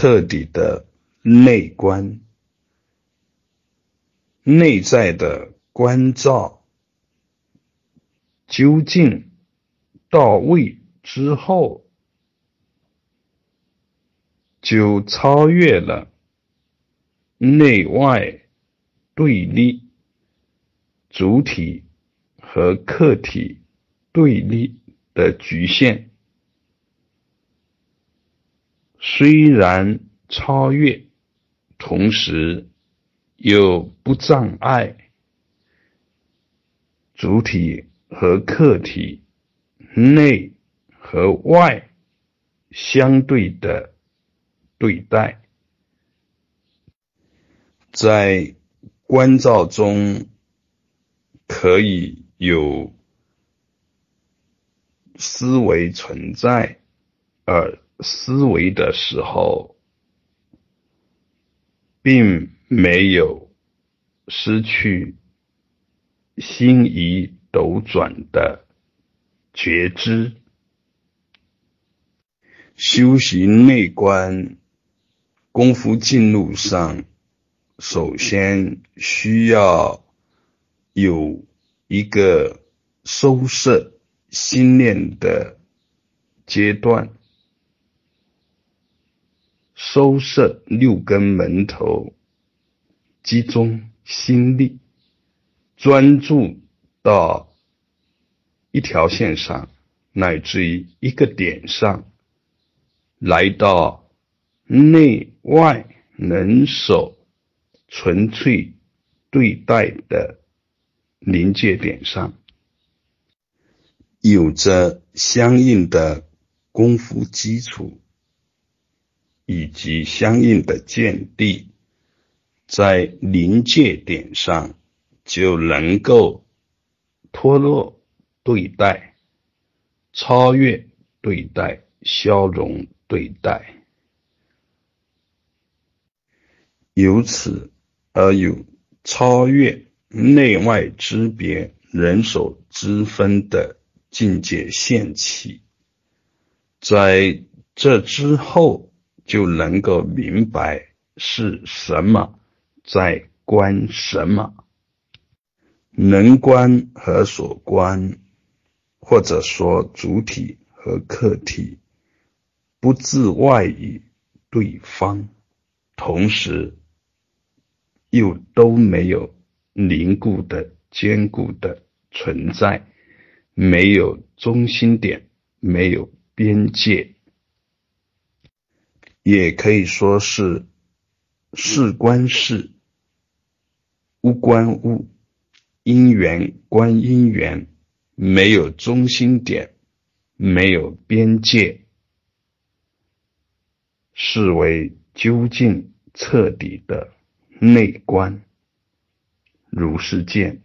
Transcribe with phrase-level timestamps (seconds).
[0.00, 0.86] 彻底的
[1.22, 2.20] 内观，
[4.44, 6.62] 内在的关照
[8.46, 9.28] 究竟
[10.08, 11.84] 到位之后，
[14.62, 16.08] 就超越了
[17.36, 18.42] 内外
[19.16, 19.82] 对立、
[21.10, 21.82] 主体
[22.40, 23.58] 和客体
[24.12, 24.76] 对立
[25.12, 26.07] 的局限。
[29.00, 31.04] 虽然超越，
[31.78, 32.68] 同时
[33.36, 35.12] 又不障碍
[37.14, 39.22] 主体和客体
[39.94, 40.52] 内
[40.90, 41.90] 和外
[42.70, 43.94] 相对的
[44.78, 45.40] 对待，
[47.92, 48.56] 在
[49.04, 50.26] 关照中
[51.46, 52.92] 可以有
[55.16, 56.80] 思维存在，
[57.44, 57.78] 而。
[58.00, 59.76] 思维的时候，
[62.02, 63.50] 并没有
[64.28, 65.16] 失去
[66.36, 68.64] 心仪斗转的
[69.52, 70.32] 觉知。
[72.76, 74.56] 修行内观
[75.50, 77.02] 功夫进路上，
[77.80, 80.04] 首先需要
[80.92, 81.44] 有
[81.88, 82.60] 一个
[83.02, 83.98] 收摄
[84.30, 85.58] 心念的
[86.46, 87.10] 阶段。
[89.90, 92.12] 收摄六根门头，
[93.22, 94.80] 集中心力，
[95.78, 96.60] 专注
[97.00, 97.50] 到
[98.70, 99.70] 一条线上，
[100.12, 102.06] 乃至于一个点上，
[103.18, 104.10] 来到
[104.64, 107.16] 内外能手
[107.88, 108.74] 纯粹
[109.30, 110.38] 对待的
[111.18, 112.34] 临界点上，
[114.20, 116.28] 有着相应的
[116.72, 117.98] 功夫基础。
[119.50, 121.70] 以及相应的见地，
[122.66, 124.78] 在临界点上
[125.24, 126.44] 就能够
[127.32, 127.98] 脱落
[128.42, 129.16] 对待、
[130.12, 130.86] 超越
[131.22, 133.82] 对待、消融对待，
[136.92, 137.72] 由此
[138.12, 138.66] 而有
[139.02, 143.78] 超越内外之别、人手之分的
[144.10, 145.62] 境界现起。
[146.82, 147.44] 在
[147.74, 148.87] 这之后。
[149.28, 152.40] 就能够明白是什么
[152.82, 154.54] 在观什么，
[155.90, 158.18] 能观和所观，
[158.98, 161.76] 或者说主体和客体，
[162.80, 164.00] 不自外于
[164.48, 165.28] 对方，
[165.94, 166.78] 同时
[168.08, 169.34] 又都没有
[169.74, 172.86] 凝固的坚固的存在，
[173.52, 175.28] 没有中心点，
[175.60, 177.14] 没有边界。
[179.30, 180.64] 也可以说是
[181.52, 182.72] 事观事，
[184.22, 185.06] 物观物，
[185.82, 187.66] 因缘观因缘，
[188.14, 189.74] 没有中心点，
[190.34, 191.82] 没有边界，
[194.14, 197.12] 视为究竟彻底的
[197.60, 198.40] 内观，
[199.68, 200.62] 如是见。